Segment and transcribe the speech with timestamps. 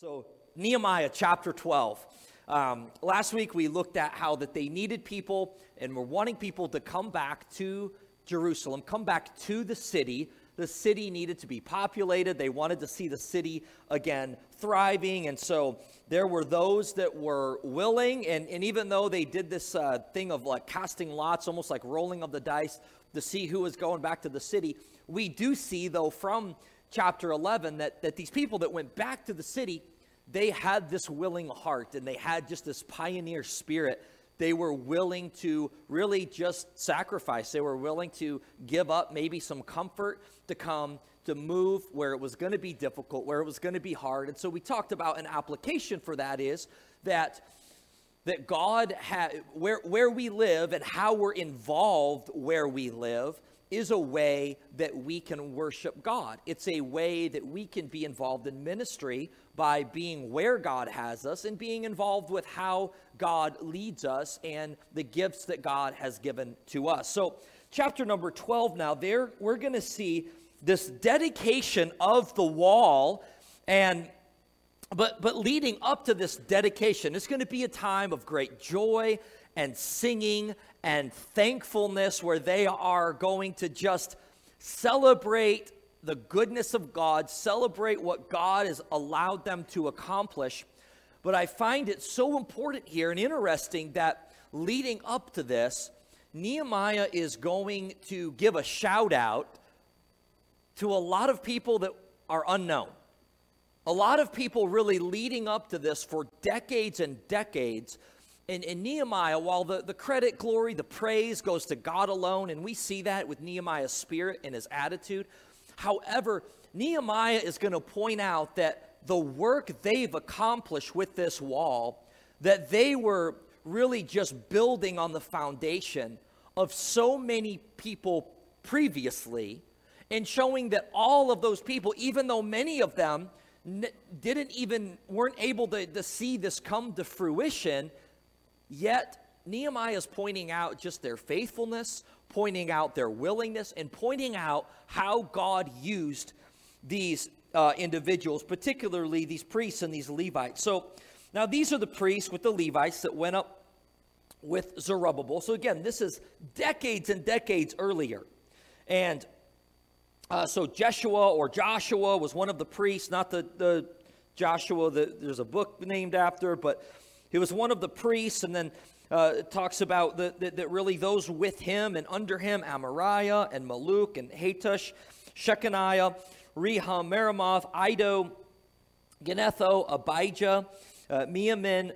[0.00, 0.24] So,
[0.56, 2.06] Nehemiah chapter 12.
[2.48, 6.68] Um, last week we looked at how that they needed people and were wanting people
[6.68, 7.92] to come back to
[8.24, 10.30] Jerusalem, come back to the city.
[10.56, 12.38] The city needed to be populated.
[12.38, 15.28] They wanted to see the city again thriving.
[15.28, 18.26] And so there were those that were willing.
[18.26, 21.82] And, and even though they did this uh, thing of like casting lots, almost like
[21.84, 22.80] rolling of the dice
[23.12, 24.76] to see who was going back to the city,
[25.06, 26.56] we do see, though, from
[26.90, 29.82] chapter 11 that, that these people that went back to the city,
[30.30, 34.02] they had this willing heart and they had just this pioneer spirit.
[34.38, 37.52] They were willing to really just sacrifice.
[37.52, 42.20] They were willing to give up maybe some comfort to come to move where it
[42.20, 44.28] was going to be difficult, where it was going to be hard.
[44.28, 46.68] And so we talked about an application for that is
[47.04, 47.40] that
[48.26, 53.90] that God had where where we live and how we're involved where we live is
[53.90, 56.40] a way that we can worship God.
[56.46, 61.24] It's a way that we can be involved in ministry by being where God has
[61.24, 66.18] us and being involved with how God leads us and the gifts that God has
[66.18, 67.08] given to us.
[67.08, 67.36] So,
[67.70, 70.28] chapter number 12 now, there we're going to see
[70.62, 73.24] this dedication of the wall
[73.68, 74.10] and
[74.96, 78.58] but but leading up to this dedication, it's going to be a time of great
[78.58, 79.20] joy
[79.56, 84.16] and singing and thankfulness where they are going to just
[84.58, 90.64] celebrate the goodness of God, celebrate what God has allowed them to accomplish.
[91.22, 95.90] But I find it so important here and interesting that leading up to this,
[96.32, 99.58] Nehemiah is going to give a shout out
[100.76, 101.90] to a lot of people that
[102.28, 102.88] are unknown.
[103.86, 107.98] A lot of people really leading up to this for decades and decades
[108.50, 112.64] in, in Nehemiah, while the, the credit, glory, the praise goes to God alone, and
[112.64, 115.26] we see that with Nehemiah's spirit and his attitude.
[115.76, 116.42] However,
[116.74, 122.04] Nehemiah is going to point out that the work they've accomplished with this wall,
[122.40, 126.18] that they were really just building on the foundation
[126.56, 128.32] of so many people
[128.64, 129.62] previously,
[130.10, 133.30] and showing that all of those people, even though many of them
[134.20, 137.92] didn't even weren't able to, to see this come to fruition,
[138.70, 144.70] Yet, Nehemiah is pointing out just their faithfulness, pointing out their willingness, and pointing out
[144.86, 146.32] how God used
[146.84, 150.62] these uh, individuals, particularly these priests and these Levites.
[150.62, 150.86] So,
[151.34, 153.64] now these are the priests with the Levites that went up
[154.42, 155.40] with Zerubbabel.
[155.40, 156.20] So, again, this is
[156.54, 158.22] decades and decades earlier.
[158.86, 159.26] And
[160.30, 163.88] uh, so, Jeshua or Joshua was one of the priests, not the, the
[164.36, 166.84] Joshua that there's a book named after, but
[167.30, 168.72] he was one of the priests, and then
[169.10, 174.30] uh, talks about that really those with him and under him, Amariah and Malluch and
[174.30, 174.92] Hattush,
[175.34, 176.14] Shechaniah,
[176.56, 178.32] Rehum, Meremoth, Iddo,
[179.24, 180.66] Ginnetho, Abijah,
[181.08, 181.92] uh, Miamin,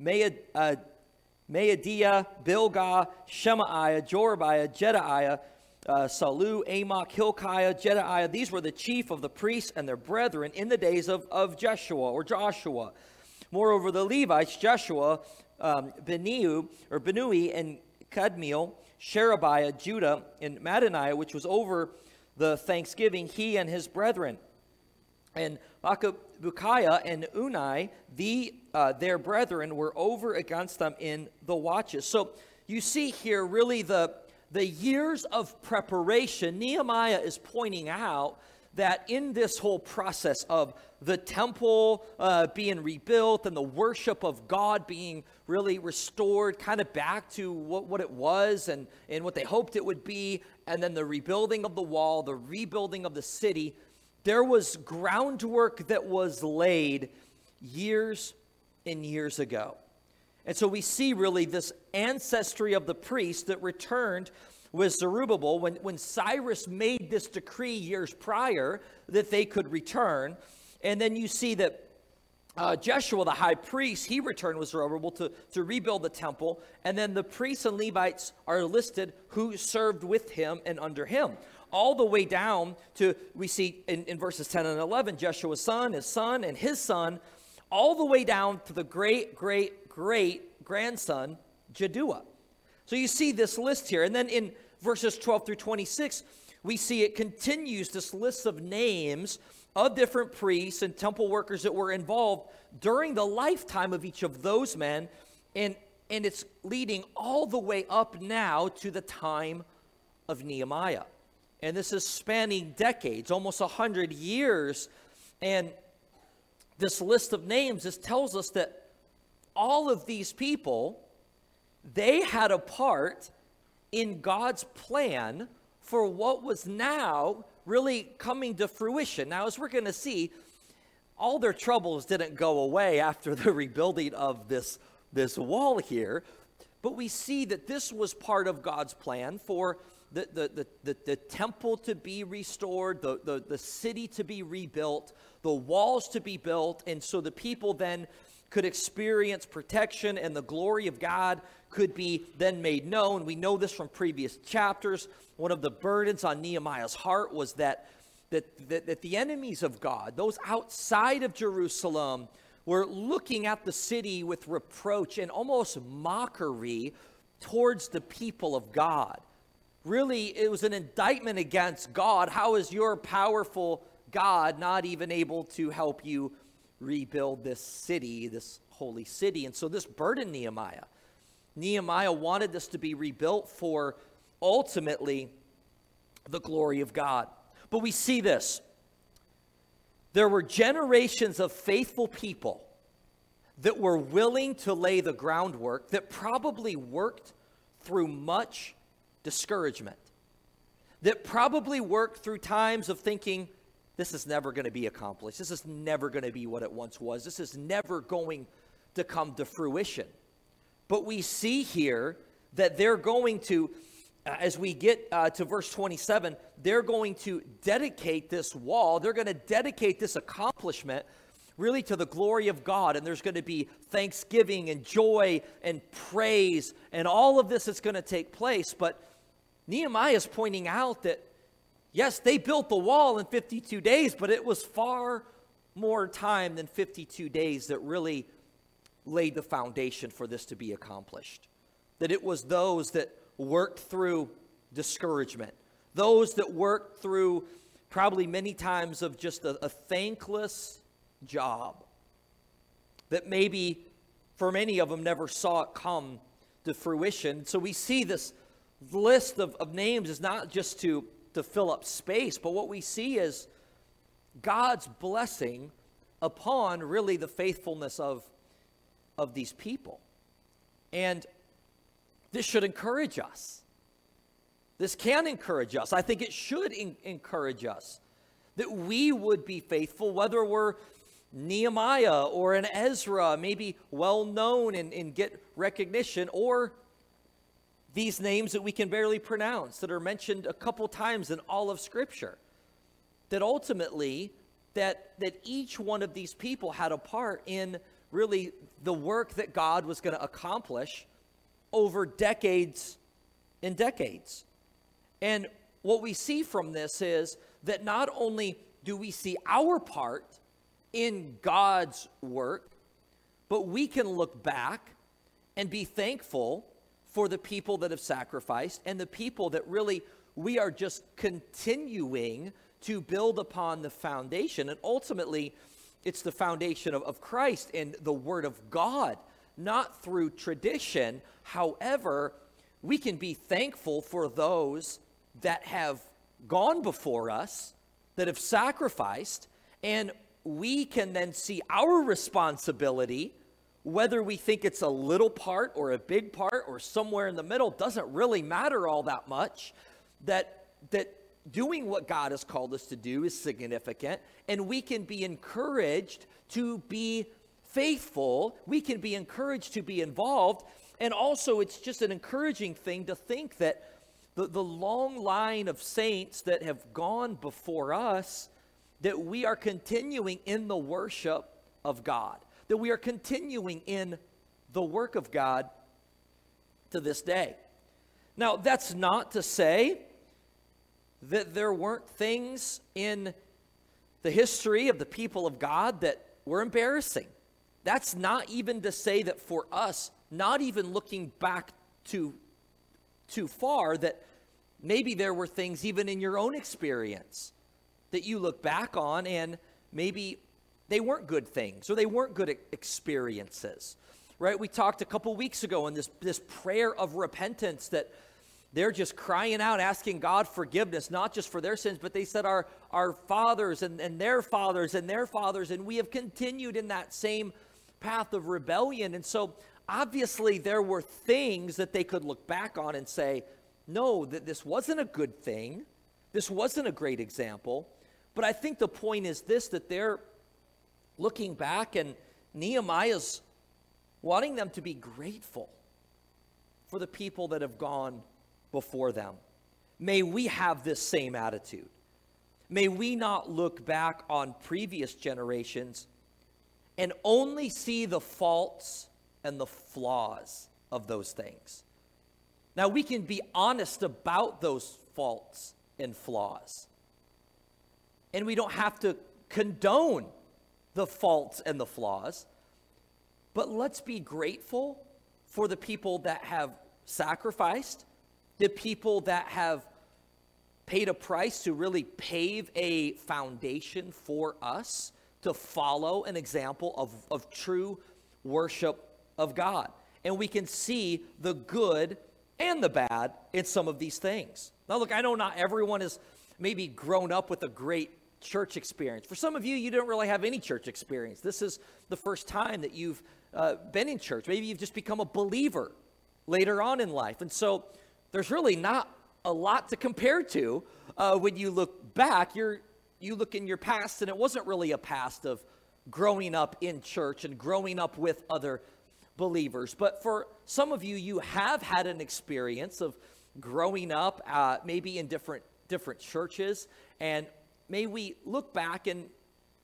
[0.00, 0.76] Maad, uh,
[1.50, 5.38] Bilgah, Shemaiah, Jorabiah, Jedaiah,
[5.88, 8.30] uh, Sallu, Amok, Hilkiah, Jedaiah.
[8.30, 11.56] These were the chief of the priests and their brethren in the days of, of
[11.56, 12.92] Jeshua or Joshua.
[13.52, 15.20] Moreover, the Levites, Joshua,
[15.60, 17.78] um, Beniu, or Benui, and
[18.10, 21.90] Kadmiel, Sherebiah, Judah, and Mattaniah, which was over
[22.36, 24.38] the thanksgiving, he and his brethren.
[25.34, 32.06] And Bakbukiah and Unai, the, uh, their brethren, were over against them in the watches.
[32.06, 32.30] So
[32.66, 34.14] you see here really the,
[34.50, 36.58] the years of preparation.
[36.58, 38.38] Nehemiah is pointing out
[38.74, 44.48] that in this whole process of the temple uh, being rebuilt and the worship of
[44.48, 49.34] God being really restored, kind of back to what, what it was and, and what
[49.34, 53.14] they hoped it would be, and then the rebuilding of the wall, the rebuilding of
[53.14, 53.74] the city,
[54.24, 57.10] there was groundwork that was laid
[57.60, 58.34] years
[58.86, 59.76] and years ago.
[60.44, 64.30] And so we see really this ancestry of the priest that returned
[64.72, 70.36] with Zerubbabel when, when Cyrus made this decree years prior that they could return.
[70.82, 71.88] And then you see that
[72.56, 76.60] uh, Jeshua, the high priest, he returned with Zerubbabel to, to rebuild the temple.
[76.84, 81.32] And then the priests and Levites are listed who served with him and under him.
[81.70, 85.94] All the way down to, we see in, in verses 10 and 11, Jeshua's son,
[85.94, 87.20] his son, and his son,
[87.70, 91.38] all the way down to the great, great, great grandson,
[91.72, 92.22] Jaddua.
[92.86, 94.04] So you see this list here.
[94.04, 96.24] And then in verses 12 through 26,
[96.62, 99.38] we see it continues this list of names
[99.74, 102.50] of different priests and temple workers that were involved
[102.80, 105.08] during the lifetime of each of those men.
[105.54, 105.74] And,
[106.10, 109.64] and it's leading all the way up now to the time
[110.28, 111.04] of Nehemiah.
[111.62, 114.88] And this is spanning decades, almost 100 years.
[115.40, 115.70] And
[116.78, 118.90] this list of names, this tells us that
[119.54, 121.01] all of these people,
[121.94, 123.30] they had a part
[123.90, 125.48] in God's plan
[125.80, 129.28] for what was now really coming to fruition.
[129.28, 130.30] Now, as we're going to see,
[131.18, 134.78] all their troubles didn't go away after the rebuilding of this,
[135.12, 136.24] this wall here,
[136.80, 139.78] but we see that this was part of God's plan for
[140.12, 144.42] the, the, the, the, the temple to be restored, the, the, the city to be
[144.42, 145.12] rebuilt,
[145.42, 148.06] the walls to be built, and so the people then
[148.52, 151.40] could experience protection and the glory of God
[151.70, 153.24] could be then made known.
[153.24, 155.08] We know this from previous chapters.
[155.38, 157.88] One of the burdens on Nehemiah's heart was that,
[158.28, 162.28] that, that, that the enemies of God, those outside of Jerusalem,
[162.66, 166.92] were looking at the city with reproach and almost mockery
[167.40, 169.18] towards the people of God.
[169.82, 172.28] Really, it was an indictment against God.
[172.28, 176.32] How is your powerful God not even able to help you
[176.82, 179.46] rebuild this city, this holy city?
[179.46, 180.84] And so this burdened Nehemiah.
[181.54, 183.96] Nehemiah wanted this to be rebuilt for
[184.40, 185.28] ultimately
[186.28, 187.28] the glory of God.
[187.70, 188.60] But we see this.
[190.12, 192.64] There were generations of faithful people
[193.58, 197.32] that were willing to lay the groundwork that probably worked
[197.80, 198.74] through much
[199.22, 199.96] discouragement,
[201.02, 203.48] that probably worked through times of thinking,
[204.02, 205.38] this is never going to be accomplished.
[205.38, 207.24] This is never going to be what it once was.
[207.24, 208.48] This is never going
[208.96, 210.08] to come to fruition.
[210.88, 212.16] But we see here
[212.54, 213.70] that they're going to,
[214.26, 216.34] uh, as we get uh, to verse 27,
[216.64, 221.06] they're going to dedicate this wall, they're going to dedicate this accomplishment
[221.56, 222.96] really to the glory of God.
[222.96, 227.78] And there's going to be thanksgiving and joy and praise and all of this is
[227.78, 228.74] going to take place.
[228.74, 229.00] But
[229.68, 231.22] Nehemiah is pointing out that,
[231.92, 235.24] yes, they built the wall in 52 days, but it was far
[235.74, 238.26] more time than 52 days that really
[239.06, 241.48] laid the foundation for this to be accomplished.
[241.98, 244.30] That it was those that worked through
[244.72, 245.54] discouragement,
[245.94, 247.44] those that worked through
[247.90, 250.80] probably many times of just a, a thankless
[251.26, 251.84] job,
[253.10, 253.86] that maybe
[254.36, 256.18] for many of them never saw it come
[256.64, 257.44] to fruition.
[257.46, 258.32] So we see this
[258.90, 262.80] list of, of names is not just to, to fill up space, but what we
[262.80, 263.48] see is
[264.40, 265.70] God's blessing
[266.20, 268.22] upon really the faithfulness of
[269.18, 270.00] of these people.
[270.92, 271.24] And
[272.32, 273.62] this should encourage us.
[274.78, 275.92] This can encourage us.
[275.92, 278.00] I think it should in- encourage us
[278.56, 280.74] that we would be faithful, whether we're
[281.32, 286.72] Nehemiah or an Ezra, maybe well known and, and get recognition, or
[287.94, 291.70] these names that we can barely pronounce that are mentioned a couple times in all
[291.70, 292.38] of Scripture.
[293.28, 294.32] That ultimately,
[294.74, 297.78] that, that each one of these people had a part in
[298.10, 298.52] really
[298.82, 301.06] the work that God was going to accomplish
[301.72, 302.98] over decades
[303.62, 304.44] and decades.
[305.20, 305.46] And
[305.82, 310.26] what we see from this is that not only do we see our part
[310.92, 312.72] in God's work,
[313.48, 314.94] but we can look back
[315.56, 316.66] and be thankful
[317.12, 320.02] for the people that have sacrificed and the people that really
[320.34, 324.68] we are just continuing to build upon the foundation.
[324.68, 325.54] And ultimately,
[326.04, 329.18] it's the foundation of, of Christ and the Word of God,
[329.56, 331.22] not through tradition.
[331.42, 332.32] However,
[332.80, 334.98] we can be thankful for those
[335.42, 336.00] that have
[336.48, 337.74] gone before us,
[338.16, 339.48] that have sacrificed,
[339.82, 340.10] and
[340.44, 343.34] we can then see our responsibility,
[343.82, 347.42] whether we think it's a little part or a big part or somewhere in the
[347.42, 349.74] middle, doesn't really matter all that much.
[350.24, 351.14] That, that
[351.50, 356.26] doing what God has called us to do is significant, and we can be encouraged
[356.50, 357.26] to be
[357.64, 358.56] faithful.
[358.66, 360.64] We can be encouraged to be involved.
[361.00, 363.82] And also, it's just an encouraging thing to think that
[364.34, 368.48] the, the long line of saints that have gone before us,
[369.00, 371.48] that we are continuing in the worship
[371.84, 372.38] of God,
[372.72, 374.16] that we are continuing in
[374.72, 375.68] the work of God
[376.90, 377.54] to this day.
[378.34, 379.98] Now, that's not to say
[381.24, 383.34] that there weren't things in
[384.22, 387.26] the history of the people of God that were embarrassing.
[387.84, 391.72] That's not even to say that for us, not even looking back
[392.04, 392.32] too,
[393.28, 394.18] too far, that
[394.82, 397.52] maybe there were things even in your own experience
[398.12, 399.58] that you look back on and
[399.92, 400.38] maybe
[400.88, 403.96] they weren't good things or they weren't good experiences
[404.38, 408.08] right we talked a couple weeks ago in this, this prayer of repentance that
[408.74, 412.46] they're just crying out, asking God forgiveness, not just for their sins, but they said
[412.46, 416.88] our, our fathers and, and their fathers and their fathers, and we have continued in
[416.88, 417.52] that same
[418.00, 419.14] path of rebellion.
[419.14, 419.54] And so
[419.88, 423.44] obviously there were things that they could look back on and say,
[423.86, 425.84] no, that this wasn't a good thing.
[426.32, 427.88] This wasn't a great example.
[428.34, 430.20] But I think the point is this that they're
[431.18, 432.14] looking back and
[432.54, 433.40] Nehemiah's
[434.20, 435.68] wanting them to be grateful
[436.86, 438.22] for the people that have gone
[438.70, 439.34] before them.
[439.98, 441.88] May we have this same attitude.
[442.68, 446.06] May we not look back on previous generations
[446.98, 449.08] and only see the faults
[449.44, 451.84] and the flaws of those things.
[452.76, 456.86] Now, we can be honest about those faults and flaws.
[458.32, 459.16] And we don't have to
[459.48, 460.24] condone
[460.94, 462.46] the faults and the flaws.
[463.54, 465.02] But let's be grateful
[465.46, 466.70] for the people that have
[467.04, 468.04] sacrificed,
[468.58, 469.84] the people that have
[470.86, 477.10] paid a price to really pave a foundation for us to follow an example of,
[477.30, 477.98] of true
[478.44, 479.04] worship
[479.38, 479.90] of God.
[480.24, 482.16] And we can see the good
[482.58, 484.72] and the bad in some of these things.
[484.88, 486.18] Now, look, I know not everyone has
[486.58, 488.10] maybe grown up with a great
[488.42, 489.26] church experience.
[489.26, 491.40] For some of you, you don't really have any church experience.
[491.40, 493.22] This is the first time that you've
[493.54, 494.46] uh, been in church.
[494.48, 495.92] Maybe you've just become a believer
[496.46, 497.40] later on in life.
[497.40, 497.84] And so
[498.32, 499.08] there's really not
[499.44, 500.82] a lot to compare to
[501.16, 502.54] uh, when you look back.
[502.54, 502.80] You're,
[503.20, 505.62] you look in your past, and it wasn't really a past of
[506.10, 508.82] growing up in church and growing up with other
[509.36, 509.94] believers.
[509.94, 513.16] But for some of you, you have had an experience of
[513.60, 516.88] growing up, uh, maybe in different different churches,
[517.20, 517.46] and
[517.92, 519.28] may we look back and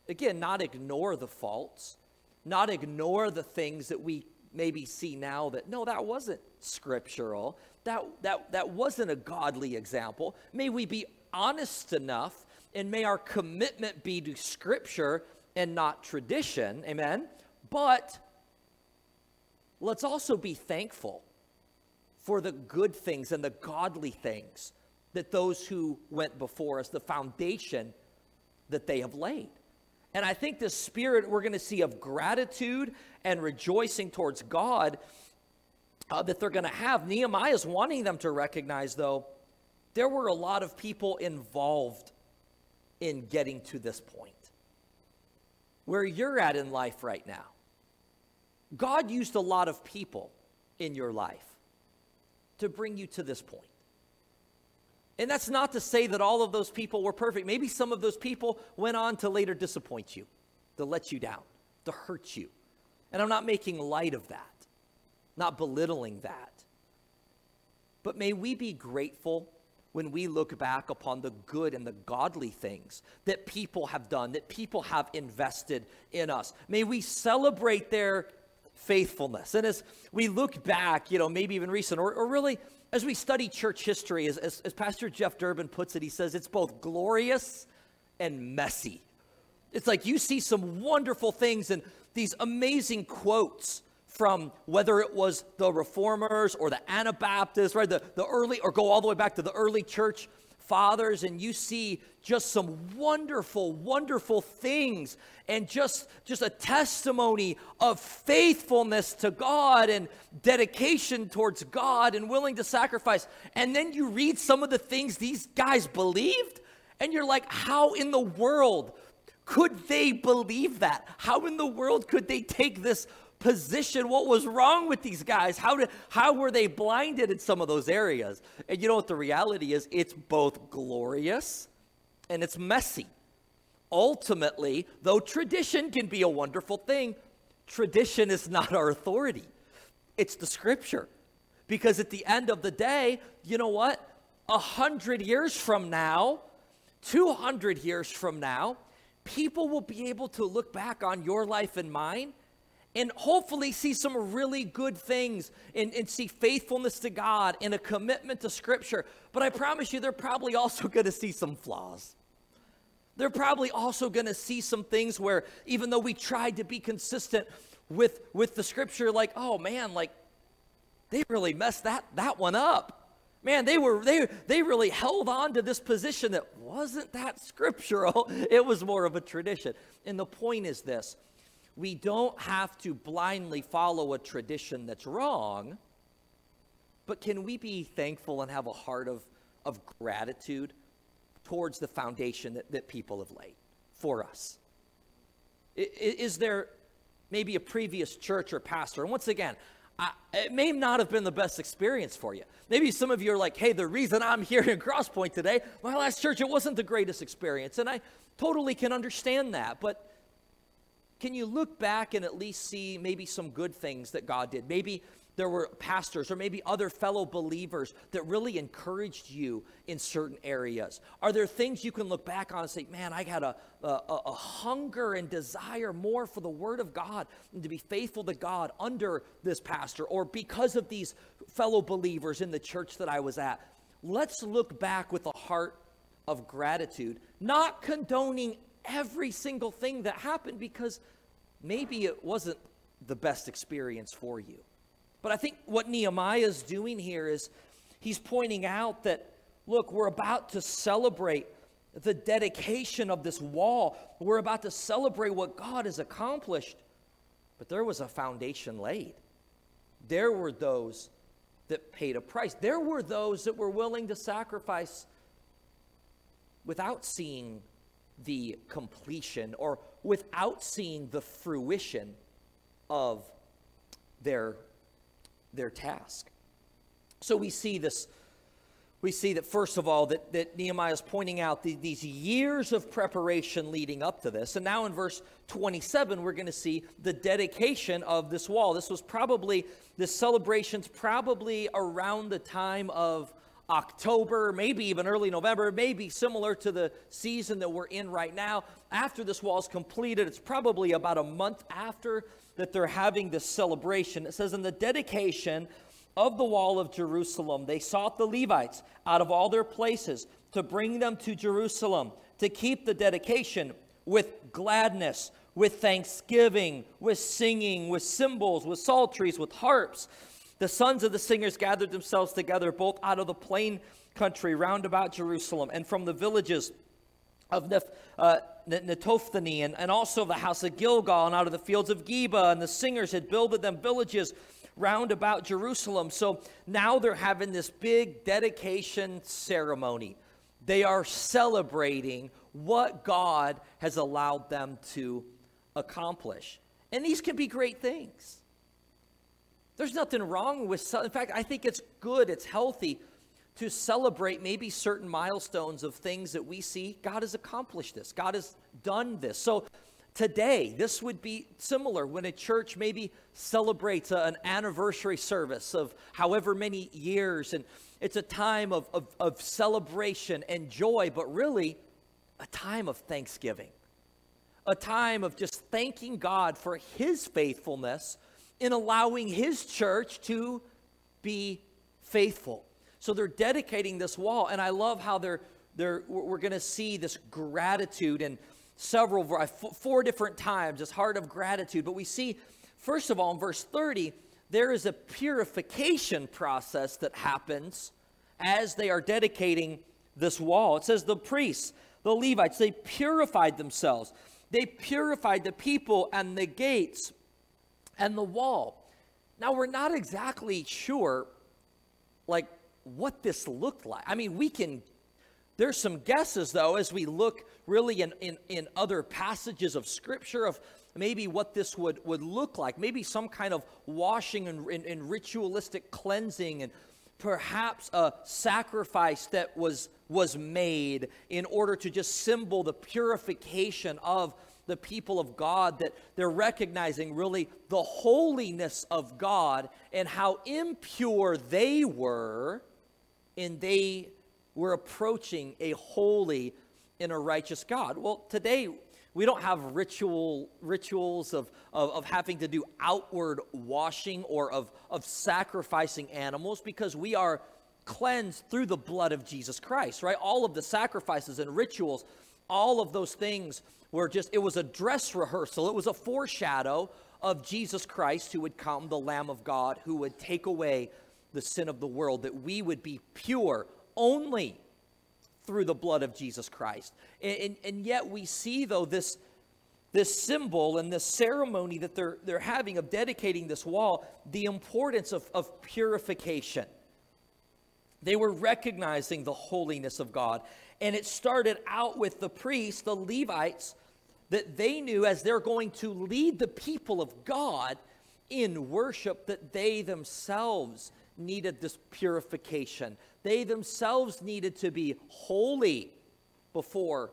[0.09, 1.99] again not ignore the faults,
[2.45, 7.59] not ignore the things that we maybe see now that no, that wasn't scriptural.
[7.85, 10.35] That that that wasn't a godly example.
[10.55, 15.25] May we be honest enough and may our commitment be to scripture
[15.55, 16.85] and not tradition.
[16.87, 17.29] Amen.
[17.69, 18.19] But
[19.81, 21.23] let's also be thankful
[22.23, 24.73] for the good things and the godly things
[25.15, 27.93] that those who went before us, the foundation
[28.69, 29.51] that they have laid.
[30.15, 34.99] And I think the spirit we're going to see of gratitude and rejoicing towards God
[36.11, 37.07] uh, that they're going to have.
[37.07, 39.27] Nehemiah is wanting them to recognize, though,
[39.95, 42.13] there were a lot of people involved
[43.01, 44.33] in getting to this point.
[45.85, 47.45] Where you're at in life right now,
[48.77, 50.31] God used a lot of people
[50.79, 51.45] in your life
[52.59, 53.68] to bring you to this point.
[55.19, 57.47] And that's not to say that all of those people were perfect.
[57.47, 60.27] Maybe some of those people went on to later disappoint you,
[60.77, 61.43] to let you down,
[61.87, 62.49] to hurt you.
[63.11, 64.67] And I'm not making light of that,
[65.37, 66.65] not belittling that.
[68.03, 69.51] But may we be grateful
[69.93, 74.33] when we look back upon the good and the godly things that people have done,
[74.33, 76.53] that people have invested in us.
[76.69, 78.29] May we celebrate their
[78.75, 79.55] faithfulness.
[79.55, 79.83] And as
[80.13, 82.59] we look back, you know, maybe even recent, or, or really
[82.93, 86.35] as we study church history, as, as, as Pastor Jeff Durbin puts it, he says
[86.35, 87.67] it's both glorious
[88.19, 89.03] and messy.
[89.73, 91.83] It's like you see some wonderful things and
[92.15, 93.83] these amazing quotes
[94.19, 97.89] from whether it was the reformers or the Anabaptists, right?
[97.89, 100.29] The, the early, or go all the way back to the early church
[100.67, 105.17] fathers and you see just some wonderful wonderful things
[105.49, 110.09] and just just a testimony of faithfulness to God and
[110.43, 115.17] dedication towards God and willing to sacrifice and then you read some of the things
[115.17, 116.61] these guys believed
[117.01, 118.93] and you're like how in the world
[119.47, 123.07] could they believe that how in the world could they take this
[123.39, 125.59] position what was wrong with these guys.
[125.59, 128.43] How did how were they blinded in some of those areas?
[128.69, 129.89] And you know what the reality is?
[129.91, 131.69] It's both glorious
[132.29, 133.07] and it's messy.
[133.91, 137.15] Ultimately though tradition can be a wonderful thing
[137.67, 139.45] tradition is not our authority.
[140.17, 141.09] It's the scripture.
[141.67, 144.05] Because at the end of the day you know what?
[144.49, 146.41] A hundred years from now
[147.03, 148.77] 200 years from now
[149.23, 152.33] people will be able to look back on your life and mine
[152.95, 157.79] and hopefully see some really good things and, and, see faithfulness to God and a
[157.79, 159.05] commitment to Scripture.
[159.33, 162.17] But I promise you, they're probably also going to see some flaws.
[163.17, 166.79] They're probably also going to see some things where, even though we tried to be
[166.79, 167.47] consistent
[167.89, 170.13] with, with the Scripture, like, oh man, like,
[171.11, 172.95] they really messed that, that one up.
[173.43, 178.29] Man, they were they they really held on to this position that wasn't that scriptural.
[178.51, 179.75] It was more of a tradition.
[180.05, 181.17] And the point is this
[181.79, 185.79] we don't have to blindly follow a tradition that's wrong,
[187.07, 189.25] but can we be thankful and have a heart of,
[189.65, 190.73] of gratitude
[191.45, 193.55] towards the foundation that, that people have laid
[193.93, 194.59] for us?
[195.77, 196.67] Is there
[197.31, 199.03] maybe a previous church or pastor?
[199.03, 199.55] And once again,
[200.01, 202.43] I, it may not have been the best experience for you.
[202.69, 205.97] Maybe some of you are like, hey, the reason I'm here in Crosspoint today, my
[205.97, 207.79] last church, it wasn't the greatest experience.
[207.79, 208.01] And I
[208.37, 209.81] totally can understand that.
[209.81, 210.08] But
[211.21, 214.69] can you look back and at least see maybe some good things that God did?
[214.69, 215.03] Maybe
[215.39, 221.01] there were pastors or maybe other fellow believers that really encouraged you in certain areas?
[221.23, 223.87] Are there things you can look back on and say, man, I had a, a,
[223.87, 228.35] a, hunger and desire more for the Word of God and to be faithful to
[228.35, 231.15] God under this pastor or because of these
[231.51, 233.61] fellow believers in the church that I was at?
[234.03, 235.81] Let's look back with a heart
[236.27, 238.57] of gratitude, not condoning
[238.89, 241.01] every single thing that happened because
[241.63, 242.59] maybe it wasn't
[243.07, 244.59] the best experience for you.
[245.23, 247.51] But I think what Nehemiah is doing here is
[248.01, 249.31] he's pointing out that,
[249.67, 251.47] look, we're about to celebrate
[252.03, 253.97] the dedication of this wall.
[254.21, 256.77] We're about to celebrate what God has accomplished.
[257.59, 259.15] But there was a foundation laid.
[260.07, 261.11] There were those
[261.67, 262.55] that paid a price.
[262.55, 265.07] There were those that were willing to sacrifice
[266.65, 267.61] without seeing
[268.25, 272.15] the completion or without seeing the fruition
[272.91, 273.29] of
[274.23, 274.57] their
[275.53, 276.31] their task.
[277.21, 278.07] So we see this.
[279.01, 282.73] We see that, first of all, that, that Nehemiah is pointing out the, these years
[282.73, 284.57] of preparation leading up to this.
[284.57, 288.75] And now in verse 27, we're going to see the dedication of this wall.
[288.75, 293.33] This was probably, this celebration's probably around the time of
[293.71, 298.65] October, maybe even early November, maybe similar to the season that we're in right now.
[298.91, 302.25] After this wall is completed, it's probably about a month after
[302.57, 304.27] that they're having this celebration.
[304.27, 305.69] It says, In the dedication
[306.17, 310.63] of the wall of Jerusalem, they sought the Levites out of all their places to
[310.63, 313.75] bring them to Jerusalem to keep the dedication
[314.07, 320.09] with gladness, with thanksgiving, with singing, with cymbals, with psalteries, with harps
[320.59, 323.81] the sons of the singers gathered themselves together, both out of the plain
[324.15, 326.73] country round about Jerusalem and from the villages
[327.51, 331.59] of Neph, uh, Netophthani and, and also the house of Gilgal and out of the
[331.59, 332.53] fields of Geba.
[332.53, 334.35] And the singers had builded them villages
[334.77, 336.11] round about Jerusalem.
[336.11, 340.17] So now they're having this big dedication ceremony.
[340.65, 345.25] They are celebrating what God has allowed them to
[345.77, 346.61] accomplish.
[346.93, 348.38] And these can be great things.
[349.79, 352.99] There's nothing wrong with, in fact, I think it's good, it's healthy
[353.57, 356.99] to celebrate maybe certain milestones of things that we see.
[357.01, 359.39] God has accomplished this, God has done this.
[359.39, 359.67] So
[360.15, 366.57] today, this would be similar when a church maybe celebrates an anniversary service of however
[366.57, 367.65] many years, and
[368.01, 371.79] it's a time of, of, of celebration and joy, but really
[372.41, 373.71] a time of thanksgiving,
[374.67, 378.19] a time of just thanking God for His faithfulness
[378.61, 380.63] in allowing his church to
[381.23, 381.61] be
[382.03, 382.65] faithful.
[383.01, 385.41] So they're dedicating this wall, and I love how they're
[385.77, 388.39] they're we're going to see this gratitude in
[388.77, 391.85] several four different times, this heart of gratitude.
[391.85, 392.37] But we see,
[392.79, 394.13] first of all, in verse 30,
[394.51, 397.93] there is a purification process that happens
[398.41, 399.79] as they are dedicating
[400.17, 400.77] this wall.
[400.77, 404.13] It says the priests, the Levites, they purified themselves.
[404.51, 407.13] They purified the people and the gates
[407.99, 408.85] and the wall.
[409.41, 411.27] Now, we're not exactly sure,
[412.27, 412.47] like,
[412.85, 414.05] what this looked like.
[414.07, 414.83] I mean, we can,
[415.57, 420.45] there's some guesses, though, as we look really in, in, in other passages of Scripture
[420.47, 420.59] of
[420.97, 422.79] maybe what this would, would look like.
[422.79, 426.73] Maybe some kind of washing and, and, and ritualistic cleansing and
[427.19, 434.35] perhaps a sacrifice that was, was made in order to just symbol the purification of
[434.69, 441.37] the people of God that they're recognizing really the holiness of God and how impure
[441.37, 442.63] they were,
[443.37, 444.11] and they
[444.55, 446.55] were approaching a holy
[447.01, 447.97] and a righteous God.
[447.97, 448.69] Well, today
[449.15, 454.71] we don't have ritual rituals of, of, of, having to do outward washing or of,
[454.91, 457.41] of sacrificing animals because we are
[457.85, 460.17] cleansed through the blood of Jesus Christ, right?
[460.21, 462.05] All of the sacrifices and rituals,
[462.51, 465.69] all of those things were just, it was a dress rehearsal.
[465.69, 466.91] It was a foreshadow
[467.23, 470.91] of Jesus Christ who would come, the Lamb of God, who would take away
[471.33, 474.61] the sin of the world, that we would be pure only
[475.45, 476.93] through the blood of Jesus Christ.
[477.21, 479.17] And, and, and, yet we see, though, this,
[479.93, 485.13] this symbol and this ceremony that they're, they're having of dedicating this wall, the importance
[485.13, 486.67] of, of purification.
[488.03, 490.43] They were recognizing the holiness of God.
[490.81, 493.75] And it started out with the priests, the Levites,
[494.31, 497.79] that they knew as they're going to lead the people of God
[498.31, 502.97] in worship, that they themselves needed this purification.
[503.23, 505.93] They themselves needed to be holy
[506.53, 507.11] before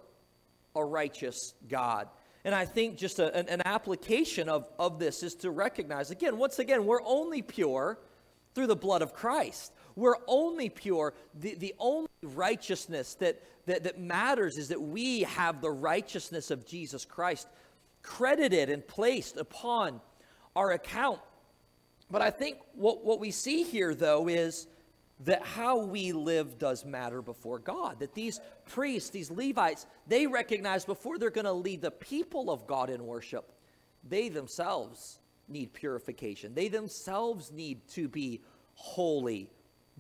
[0.76, 2.10] a righteous God.
[2.44, 6.38] And I think just a, an, an, application of, of this is to recognize again,
[6.38, 7.98] once again, we're only pure
[8.54, 9.74] through the blood of Christ.
[9.96, 11.14] We're only pure.
[11.40, 16.66] The, the only righteousness that, that, that matters is that we have the righteousness of
[16.66, 17.48] Jesus Christ
[18.02, 20.02] credited and placed upon
[20.56, 21.20] our account.
[22.10, 24.68] But I think what, what we see here, though, is
[25.22, 28.00] that how we live does matter before God.
[28.00, 32.68] That these priests, these Levites, they recognize before they're going to lead the people of
[32.68, 33.52] God in worship,
[34.08, 36.54] they themselves need purification.
[36.54, 38.42] They themselves need to be
[38.74, 39.50] holy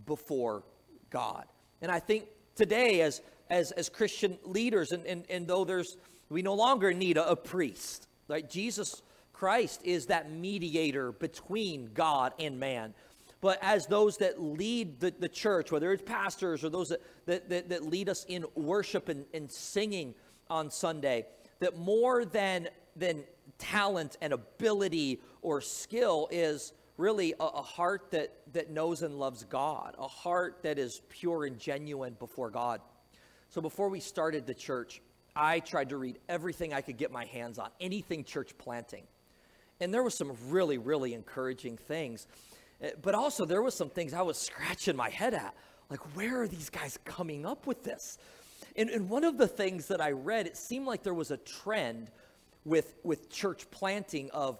[0.06, 0.63] before
[1.10, 1.45] God.
[1.86, 5.98] And I think today, as as, as Christian leaders, and, and, and though there's
[6.30, 8.50] we no longer need a, a priest, right?
[8.50, 12.95] Jesus Christ is that mediator between God and man
[13.45, 17.48] but as those that lead the, the church, whether it's pastors or those that, that,
[17.50, 20.15] that, that lead us in worship and, and singing
[20.50, 21.28] on Sunday,
[21.60, 23.24] that more than, than
[23.60, 29.43] talent and ability or skill is really a, a, heart that, that knows and loves
[29.43, 32.81] God, a heart that is pure and genuine before God.
[33.49, 35.01] So before we started the church,
[35.36, 39.03] I tried to read everything I could get my hands on, anything church planting.
[39.81, 42.27] And there was some really, really encouraging things.
[42.81, 45.53] Eh, but also, there was some things I was scratching my head at.
[45.89, 48.17] Like, where are these guys coming up with this?
[48.75, 51.38] And, and one of the things that I read, it seemed like there was a
[51.38, 52.10] trend
[52.63, 54.60] with, with church planting of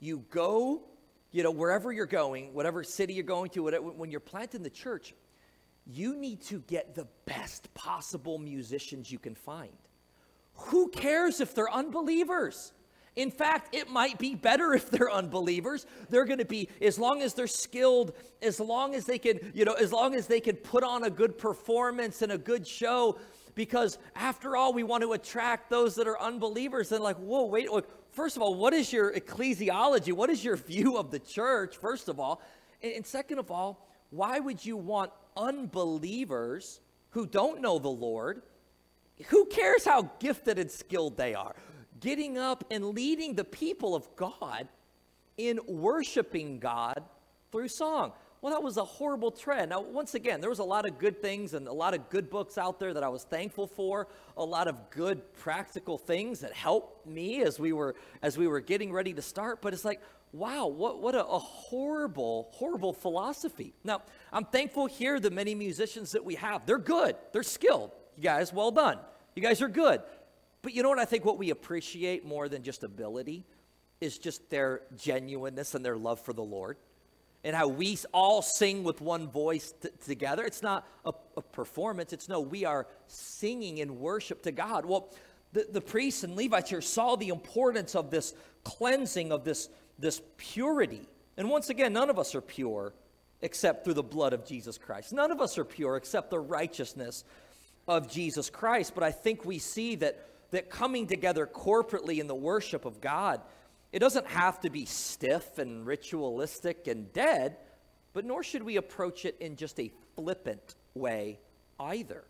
[0.00, 0.82] you go,
[1.32, 4.70] you know, wherever you're going, whatever city you're going to, whatever, when you're planting the
[4.70, 5.14] church,
[5.86, 9.72] you need to get the best possible musicians you can find.
[10.54, 12.72] Who cares if they're unbelievers?
[13.16, 15.86] In fact, it might be better if they're unbelievers.
[16.08, 19.64] They're going to be, as long as they're skilled, as long as they can, you
[19.64, 23.18] know, as long as they can put on a good performance and a good show,
[23.54, 26.90] because after all, we want to attract those that are unbelievers.
[26.90, 30.12] And like, whoa, wait, look, first of all, what is your ecclesiology?
[30.12, 32.40] What is your view of the church, first of all?
[32.82, 38.42] And, second of all, why would you want unbelievers who don't know the Lord?
[39.28, 41.54] Who cares how gifted and skilled they are?
[42.02, 44.68] getting up and leading the people of God
[45.38, 47.02] in worshiping God
[47.50, 48.12] through song.
[48.42, 49.70] Well, that was a horrible trend.
[49.70, 52.28] Now, once again, there was a lot of good things and a lot of good
[52.28, 56.52] books out there that I was thankful for, a lot of good practical things that
[56.52, 60.00] helped me as we were as we were getting ready to start, but it's like,
[60.32, 63.74] wow, what what a, a horrible, horrible philosophy.
[63.84, 64.02] Now,
[64.32, 66.66] I'm thankful here the many musicians that we have.
[66.66, 67.14] They're good.
[67.32, 67.92] They're skilled.
[68.16, 68.98] You guys, well done.
[69.36, 70.02] You guys are good.
[70.62, 73.44] But you know what I think what we appreciate more than just ability
[74.00, 76.76] is just their genuineness and their love for the Lord.
[77.44, 80.44] And how we all sing with one voice t- together.
[80.44, 84.86] It's not a, a, performance, it's no, we are singing in worship to God.
[84.86, 85.12] Well,
[85.52, 90.22] the, the priests and Levites here saw the importance of this cleansing, of this, this
[90.36, 91.08] purity.
[91.36, 92.94] And once again, none of us are pure
[93.40, 95.12] except through the blood of Jesus Christ.
[95.12, 97.24] None of us are pure except the righteousness
[97.88, 98.94] of Jesus Christ.
[98.94, 103.40] But I think we see that that coming together corporately in the worship of God,
[103.92, 107.58] it doesn't have to be stiff and ritualistic and dead,
[108.14, 111.38] but nor should we approach it in just a flippant way
[111.78, 112.24] either.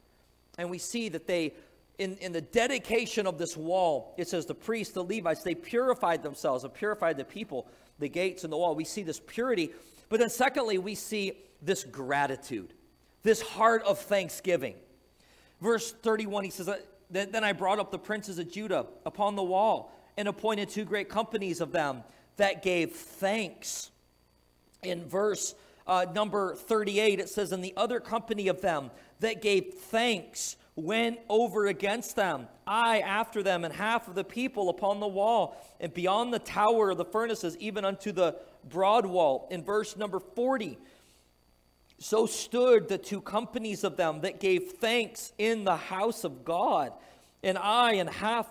[0.58, 1.54] And we see that they,
[1.98, 6.22] in, in the dedication of this wall, it says the priests, the Levites, they purified
[6.22, 7.68] themselves and purified the people,
[8.00, 8.74] the gates and the wall.
[8.74, 9.70] We see this purity.
[10.08, 12.74] But then, secondly, we see this gratitude,
[13.22, 14.74] this heart of thanksgiving.
[15.60, 16.68] Verse 31, he says,
[17.08, 21.08] then I brought up the princes of Judah upon the wall and appointed two great
[21.08, 22.02] companies of them
[22.36, 23.90] that gave thanks.
[24.82, 25.54] In verse
[25.86, 31.18] uh, number 38, it says, And the other company of them that gave thanks went
[31.28, 35.92] over against them, I after them, and half of the people upon the wall, and
[35.92, 38.36] beyond the tower of the furnaces, even unto the
[38.68, 39.48] broad wall.
[39.50, 40.78] In verse number 40,
[41.98, 46.92] so stood the two companies of them that gave thanks in the house of God,
[47.42, 48.46] and I and half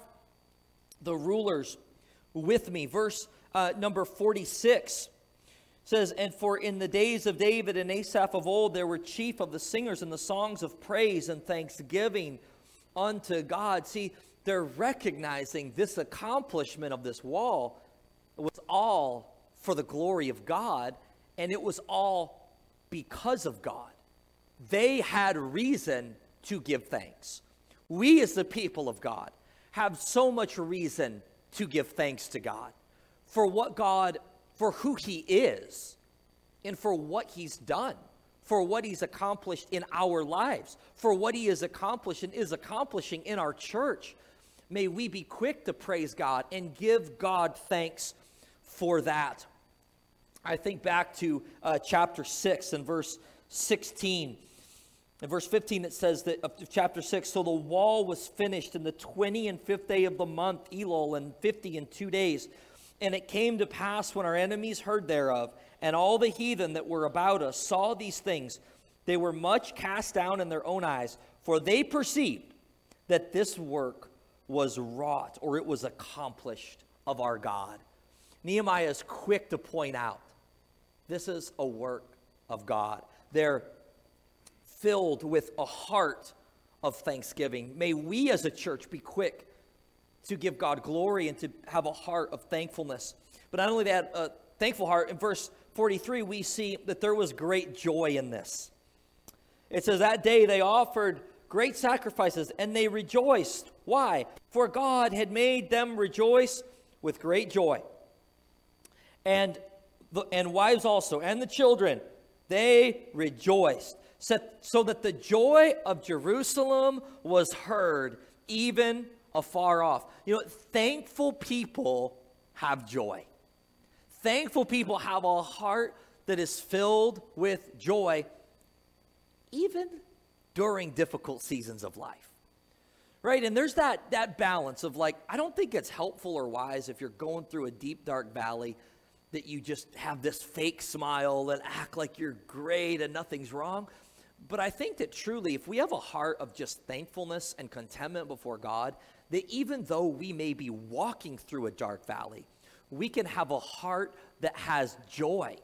[1.02, 1.78] the rulers
[2.34, 2.86] with me.
[2.86, 5.10] Verse uh, number 46
[5.84, 9.40] says, And for in the days of David and Asaph of old, there were chief
[9.40, 12.40] of the singers and the songs of praise and thanksgiving
[12.96, 13.88] unto God.
[13.88, 17.82] See, they're recognizing this accomplishment of this wall
[18.38, 20.96] was all for the glory of God,
[21.38, 22.50] and it was all
[22.90, 23.90] because of God.
[24.70, 27.42] they had reason to give thanks.
[27.90, 29.32] We, as the people of God,
[29.72, 31.22] have so much reason
[31.54, 32.72] to give thanks to God
[33.26, 34.20] for what God,
[34.56, 35.96] for who He is,
[36.66, 37.96] and for what He's done,
[38.44, 43.22] for what He's accomplished in our lives, for what He has accomplished and is accomplishing
[43.24, 44.16] in our church.
[44.70, 48.14] May we be quick to praise God and give God thanks
[48.64, 49.46] for that.
[50.44, 54.38] I think back to uh, chapter 6 and verse 16.
[55.22, 58.84] In verse 15, it says that of chapter 6 so the wall was finished in
[58.84, 62.48] the 20 and fifth day of the month, Elul, and 50 in two days.
[63.00, 66.88] And it came to pass when our enemies heard thereof, and all the heathen that
[66.88, 68.60] were about us saw these things,
[69.06, 72.54] they were much cast down in their own eyes, for they perceived
[73.08, 74.12] that this work
[74.48, 77.80] was wrought, or it was accomplished of our God.
[78.44, 80.22] Nehemiah is quick to point out
[81.08, 82.06] this is a work
[82.50, 83.04] of God.
[83.32, 83.64] They're
[84.82, 86.34] filled with a heart
[86.84, 87.78] of thanksgiving.
[87.78, 89.48] May we as a church be quick
[90.28, 93.14] to give God glory and to have a heart of thankfulness.
[93.52, 97.32] But not only that, a thankful heart, in verse 43, we see that there was
[97.32, 98.72] great joy in this.
[99.70, 103.72] It says, That day they offered great sacrifices and they rejoiced.
[103.86, 104.26] Why?
[104.50, 106.64] For God had made them rejoice
[107.02, 107.82] with great joy.
[109.26, 109.60] And,
[110.12, 112.02] the, and wives also, and the children,
[112.48, 120.06] they rejoiced so that the joy of Jerusalem was heard even afar off.
[120.26, 122.18] You know, thankful people
[122.54, 123.26] have joy.
[124.22, 125.96] Thankful people have a heart
[126.28, 128.26] that is filled with joy,
[129.52, 129.88] even
[130.54, 132.30] during difficult seasons of life.
[133.24, 133.44] Right?
[133.44, 137.02] And there's that, that balance of like, I don't think it's helpful or wise if
[137.02, 138.78] you're going through a deep, dark valley
[139.32, 143.88] that you just have this fake smile and act like you're great and nothing's wrong.
[144.48, 148.28] But I think that truly, if we have a heart of just thankfulness and contentment
[148.28, 148.96] before God,
[149.30, 152.46] that even though we may be walking through a dark valley,
[152.90, 155.56] we can have a heart that has joy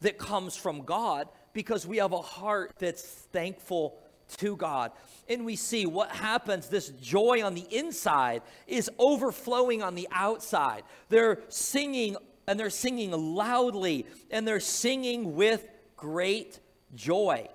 [0.00, 3.98] that comes from God because we have a heart that's thankful
[4.36, 4.92] to God.
[5.28, 10.82] And we see what happens this joy on the inside is overflowing on the outside.
[11.08, 12.16] They're singing
[12.46, 15.66] and they're singing loudly and they're singing with
[15.96, 16.60] great
[16.94, 17.48] joy.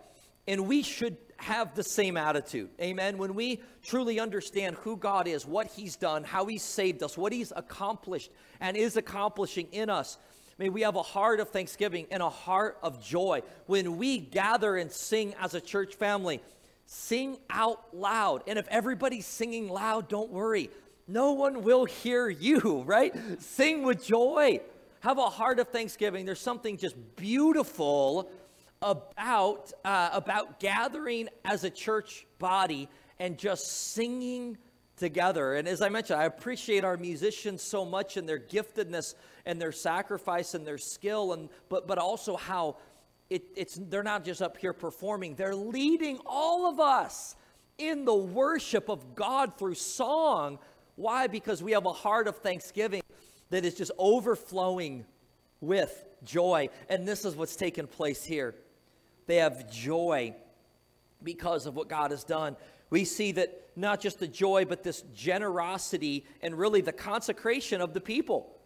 [0.50, 2.72] And we should have the same attitude.
[2.82, 3.20] Amen.
[3.20, 7.32] When we truly understand who God is, what He's done, how He's saved us, what
[7.32, 10.18] He's accomplished and is accomplishing in us,
[10.58, 13.44] may we have a heart of thanksgiving and a heart of joy.
[13.68, 16.42] When we gather and sing as a church family,
[16.88, 18.42] sing out loud.
[18.48, 20.72] And if everybody's singing loud, don't worry.
[21.08, 23.14] No one will hear you, right?
[23.40, 24.62] Sing with joy.
[25.02, 26.26] Have a heart of thanksgiving.
[26.26, 28.32] There's something just beautiful
[28.82, 32.90] about, uh, about gathering as a church body
[33.20, 34.58] and just singing
[35.00, 35.56] together.
[35.56, 39.16] And as I mentioned, I appreciate our musicians so much and their giftedness
[39.46, 42.78] and their sacrifice and their skill, and but but also how
[43.30, 47.36] it, it's they're not just up here performing; they're leading all of us
[47.78, 50.60] in the worship of God through song.
[50.96, 51.28] Why?
[51.28, 53.02] Because we have a heart of thanksgiving
[53.50, 55.06] that is just overflowing
[55.62, 58.54] with joy, and this is what's taken place here.
[59.30, 60.34] They have joy
[61.22, 62.56] because of what God has done.
[62.90, 67.94] We see that not just the joy, but this generosity and really the consecration of
[67.94, 68.58] the people.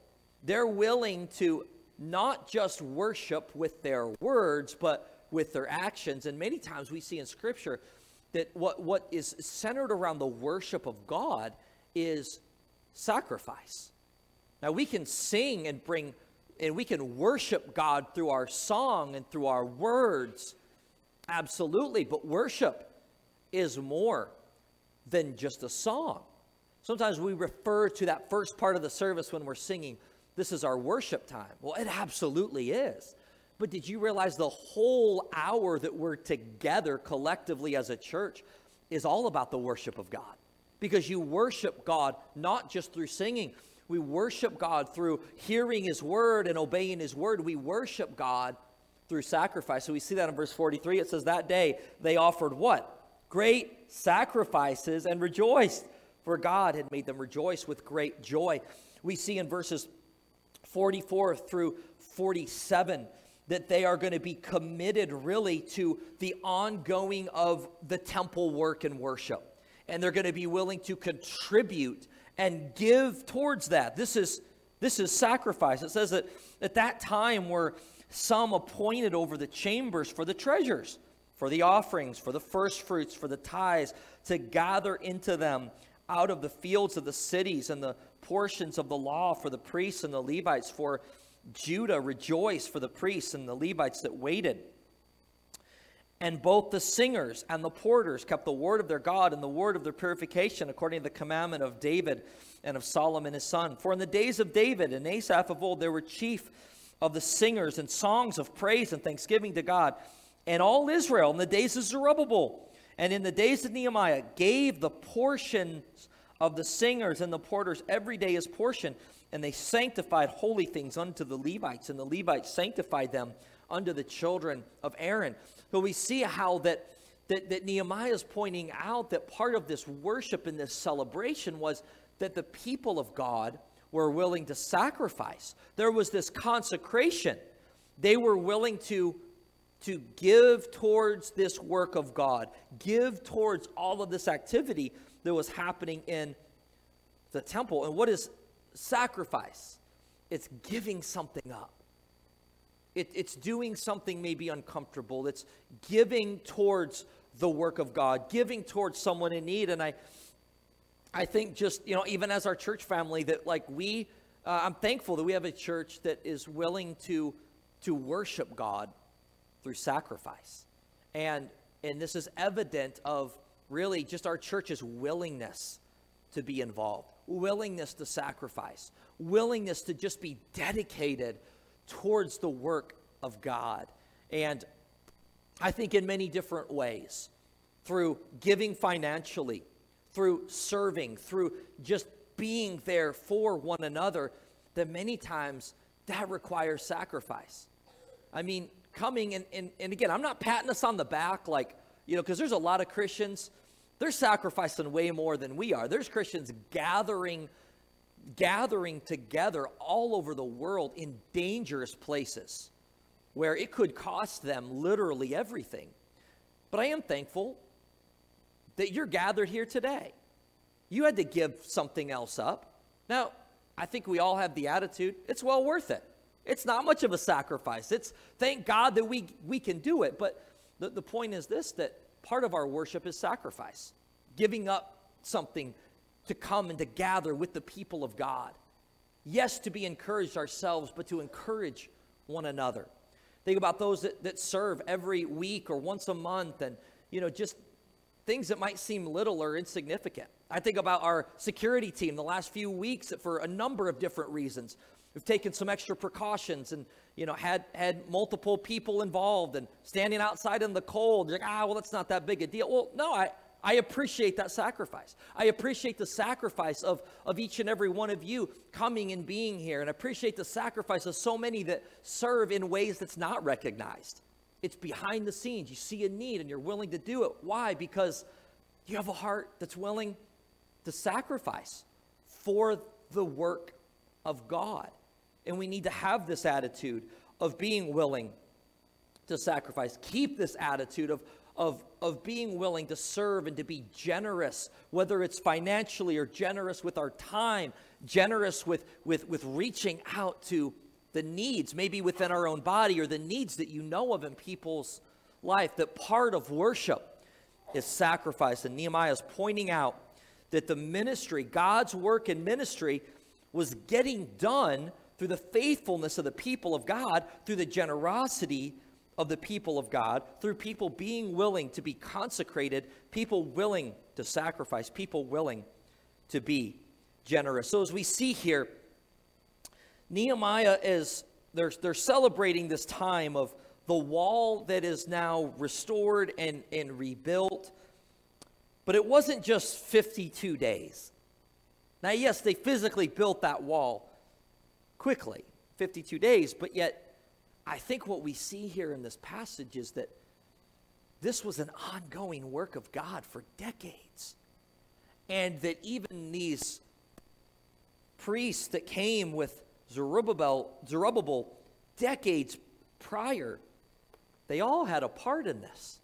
[0.41, 1.67] They're willing to
[1.99, 6.28] not just worship with their words, but with their actions.
[6.28, 7.82] And many times we see in Scripture
[8.32, 11.52] that what, what is centered around the worship of God
[11.93, 12.39] is
[12.93, 13.91] sacrifice.
[14.62, 16.13] Now, we can sing and bring
[16.59, 20.55] and we can worship God through our song and through our words.
[21.27, 22.89] Absolutely, but worship
[23.51, 24.29] is more
[25.07, 26.23] than just a song.
[26.81, 29.97] Sometimes we refer to that first part of the service when we're singing,
[30.35, 31.51] this is our worship time.
[31.61, 33.15] Well, it absolutely is.
[33.59, 38.43] But did you realize the whole hour that we're together collectively as a church
[38.89, 40.35] is all about the worship of God?
[40.79, 43.53] Because you worship God not just through singing,
[43.88, 47.41] we worship God through hearing His word and obeying His word.
[47.41, 48.56] We worship God
[49.10, 49.86] through sacrifice.
[49.86, 51.00] So we see that in verse 43.
[51.00, 52.89] It says, That day they offered what?
[53.30, 55.86] Great sacrifices and rejoiced,
[56.24, 58.62] for God had made them rejoice with great joy.
[59.02, 59.88] We see in verses
[60.67, 61.78] 44 through
[62.15, 63.08] 47
[63.48, 68.84] that they are going to be committed really to the ongoing of the temple work
[68.84, 69.58] and worship.
[69.88, 73.96] And they're going to be willing to contribute and give towards that.
[73.96, 74.41] This is
[74.80, 75.82] this is sacrifice.
[75.82, 76.28] It says that
[76.62, 77.76] at that time were
[78.10, 81.00] some appointed over the chambers for the treasures,
[81.36, 83.93] for the offerings, for the firstfruits, for the tithes,
[84.26, 85.72] to gather into them
[86.10, 89.58] out of the fields of the cities and the portions of the law for the
[89.58, 91.00] priests and the Levites, for
[91.54, 94.63] Judah rejoiced for the priests and the Levites that waited.
[96.23, 99.47] And both the singers and the porters kept the word of their God and the
[99.49, 102.21] word of their purification, according to the commandment of David
[102.63, 103.75] and of Solomon his son.
[103.75, 106.49] For in the days of David and Asaph of old, there were chief
[107.01, 109.95] of the singers and songs of praise and thanksgiving to God.
[110.47, 114.79] And all Israel in the days of Zerubbabel and in the days of Nehemiah gave
[114.79, 116.07] the portions
[116.39, 118.95] of the singers and the porters every day his portion.
[119.33, 123.33] And they sanctified holy things unto the Levites, and the Levites sanctified them
[123.69, 125.36] unto the children of Aaron.
[125.73, 126.91] So we see how that,
[127.29, 131.81] that, that Nehemiah is pointing out that part of this worship and this celebration was
[132.19, 133.57] that the people of God
[133.91, 135.55] were willing to sacrifice.
[135.75, 137.39] There was this consecration.
[137.97, 139.15] They were willing to,
[139.86, 144.91] to give towards this work of God, give towards all of this activity
[145.23, 146.36] that was happening in
[147.31, 147.86] the temple.
[147.86, 148.29] And what is
[148.75, 149.79] sacrifice?
[150.29, 151.83] It's giving something up.
[152.95, 155.27] It, it's doing something maybe uncomfortable.
[155.27, 155.45] It's
[155.89, 157.06] giving towards
[157.39, 159.69] the work of God, giving towards someone in need.
[159.69, 159.93] And I,
[161.13, 164.08] I think just, you know, even as our church family, that like we,
[164.45, 167.34] uh, I'm thankful that we have a church that is willing to,
[167.84, 168.89] to worship God
[169.63, 170.65] through sacrifice.
[171.15, 171.49] And,
[171.84, 173.36] and this is evident of
[173.69, 175.79] really just our church's willingness
[176.34, 181.38] to be involved, willingness to sacrifice, willingness to just be dedicated
[181.88, 183.88] towards the work of God.
[184.32, 184.63] And
[185.62, 187.30] I think in many different ways
[187.86, 189.63] through giving financially,
[190.13, 194.32] through serving, through just being there for one another,
[194.76, 195.74] that many times
[196.08, 197.67] that requires sacrifice.
[198.34, 201.76] I mean, coming and, and, and again, I'm not patting us on the back like,
[202.06, 203.52] you know, because there's a lot of Christians,
[204.00, 205.88] they're sacrificing way more than we are.
[205.88, 207.48] There's Christians gathering,
[208.36, 212.69] gathering together all over the world in dangerous places
[213.33, 215.89] where it could cost them literally everything.
[216.71, 217.57] But I am thankful
[218.75, 220.13] that you're gathered here today.
[220.89, 222.79] You had to give something else up.
[223.09, 223.31] Now,
[223.77, 226.03] I think we all have the attitude it's well worth it.
[226.45, 227.91] It's not much of a sacrifice.
[227.91, 230.19] It's thank God that we, we can do it.
[230.19, 230.45] But
[230.79, 233.93] the, the point is this that part of our worship is sacrifice,
[234.36, 235.73] giving up something
[236.27, 238.51] to come and to gather with the people of God.
[239.25, 241.89] Yes, to be encouraged ourselves, but to encourage
[242.27, 242.88] one another.
[243.45, 246.77] Think about those that, that serve every week or once a month and,
[247.12, 247.55] you know, just
[248.25, 250.29] things that might seem little or insignificant.
[250.49, 254.29] I think about our security team the last few weeks for a number of different
[254.31, 254.77] reasons.
[255.13, 260.19] We've taken some extra precautions and you know had had multiple people involved and standing
[260.19, 261.29] outside in the cold.
[261.29, 262.69] You're like, ah, well, that's not that big a deal.
[262.69, 263.31] Well, no, I,
[263.63, 265.15] I appreciate that sacrifice.
[265.36, 269.58] I appreciate the sacrifice of, of each and every one of you coming and being
[269.58, 269.80] here.
[269.80, 274.21] And I appreciate the sacrifice of so many that serve in ways that's not recognized.
[274.62, 275.69] It's behind the scenes.
[275.69, 277.32] You see a need and you're willing to do it.
[277.41, 277.73] Why?
[277.73, 278.26] Because
[278.86, 280.17] you have a heart that's willing
[280.84, 281.86] to sacrifice
[282.26, 283.73] for the work
[284.26, 284.89] of God.
[285.45, 287.04] And we need to have this attitude
[287.39, 288.32] of being willing
[289.28, 289.97] to sacrifice.
[290.02, 291.21] Keep this attitude of,
[291.55, 296.83] of, of being willing to serve and to be generous, whether it's financially or generous
[296.83, 297.73] with our time,
[298.05, 300.73] generous with, with, with reaching out to
[301.13, 304.33] the needs, maybe within our own body, or the needs that you know of in
[304.33, 304.99] people's
[305.43, 307.23] life, that part of worship
[307.73, 308.65] is sacrifice.
[308.65, 309.99] And Nehemiah is pointing out
[310.49, 313.01] that the ministry, God's work in ministry,
[313.51, 318.73] was getting done through the faithfulness of the people of God, through the generosity
[319.17, 324.23] of the people of God, through people being willing to be consecrated, people willing to
[324.23, 325.63] sacrifice, people willing
[326.30, 326.80] to be
[327.26, 327.69] generous.
[327.69, 328.67] So, as we see here,
[330.10, 331.23] Nehemiah is,
[331.54, 333.54] they're, they're celebrating this time of
[333.86, 337.71] the wall that is now restored and, and rebuilt.
[338.86, 341.12] But it wasn't just 52 days.
[342.02, 344.10] Now, yes, they physically built that wall
[344.98, 345.44] quickly,
[345.77, 347.02] 52 days, but yet
[347.65, 350.09] I think what we see here in this passage is that
[351.21, 354.35] this was an ongoing work of God for decades.
[355.29, 356.81] And that even these
[358.17, 359.61] priests that came with
[359.91, 361.47] Zerubbabel, Zerubbabel
[361.97, 362.57] decades
[362.99, 363.59] prior,
[364.47, 365.99] they all had a part in this.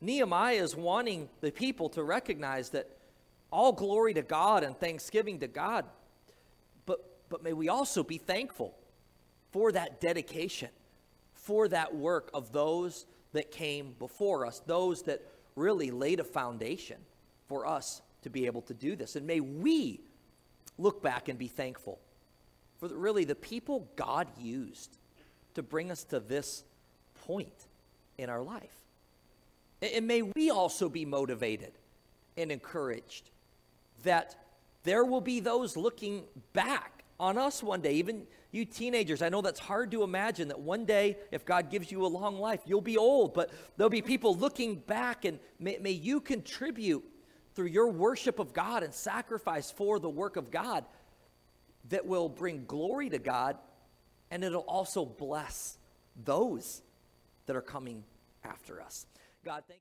[0.00, 2.88] Nehemiah is wanting the people to recognize that
[3.50, 5.84] all glory to God and thanksgiving to God,
[6.84, 8.74] but, but may we also be thankful
[9.52, 10.68] for that dedication,
[11.46, 15.22] for that work of those that came before us, those that
[15.54, 16.96] really laid a foundation
[17.46, 19.14] for us to be able to do this.
[19.14, 20.00] And may we
[20.76, 22.00] look back and be thankful
[22.80, 24.98] for the, really the people God used
[25.54, 26.64] to bring us to this
[27.26, 27.68] point
[28.18, 28.74] in our life.
[29.80, 31.72] And, and may we also be motivated
[32.36, 33.30] and encouraged
[34.02, 34.34] that
[34.82, 39.22] there will be those looking back on us one day, even you teenagers.
[39.22, 42.38] I know that's hard to imagine that one day, if God gives you a long
[42.38, 47.04] life, you'll be old, but there'll be people looking back, and may, may you contribute
[47.54, 50.84] through your worship of God and sacrifice for the work of God
[51.88, 53.56] that will bring glory to God,
[54.30, 55.78] and it'll also bless
[56.24, 56.82] those
[57.46, 58.04] that are coming
[58.44, 59.06] after us.
[59.44, 59.80] God, thank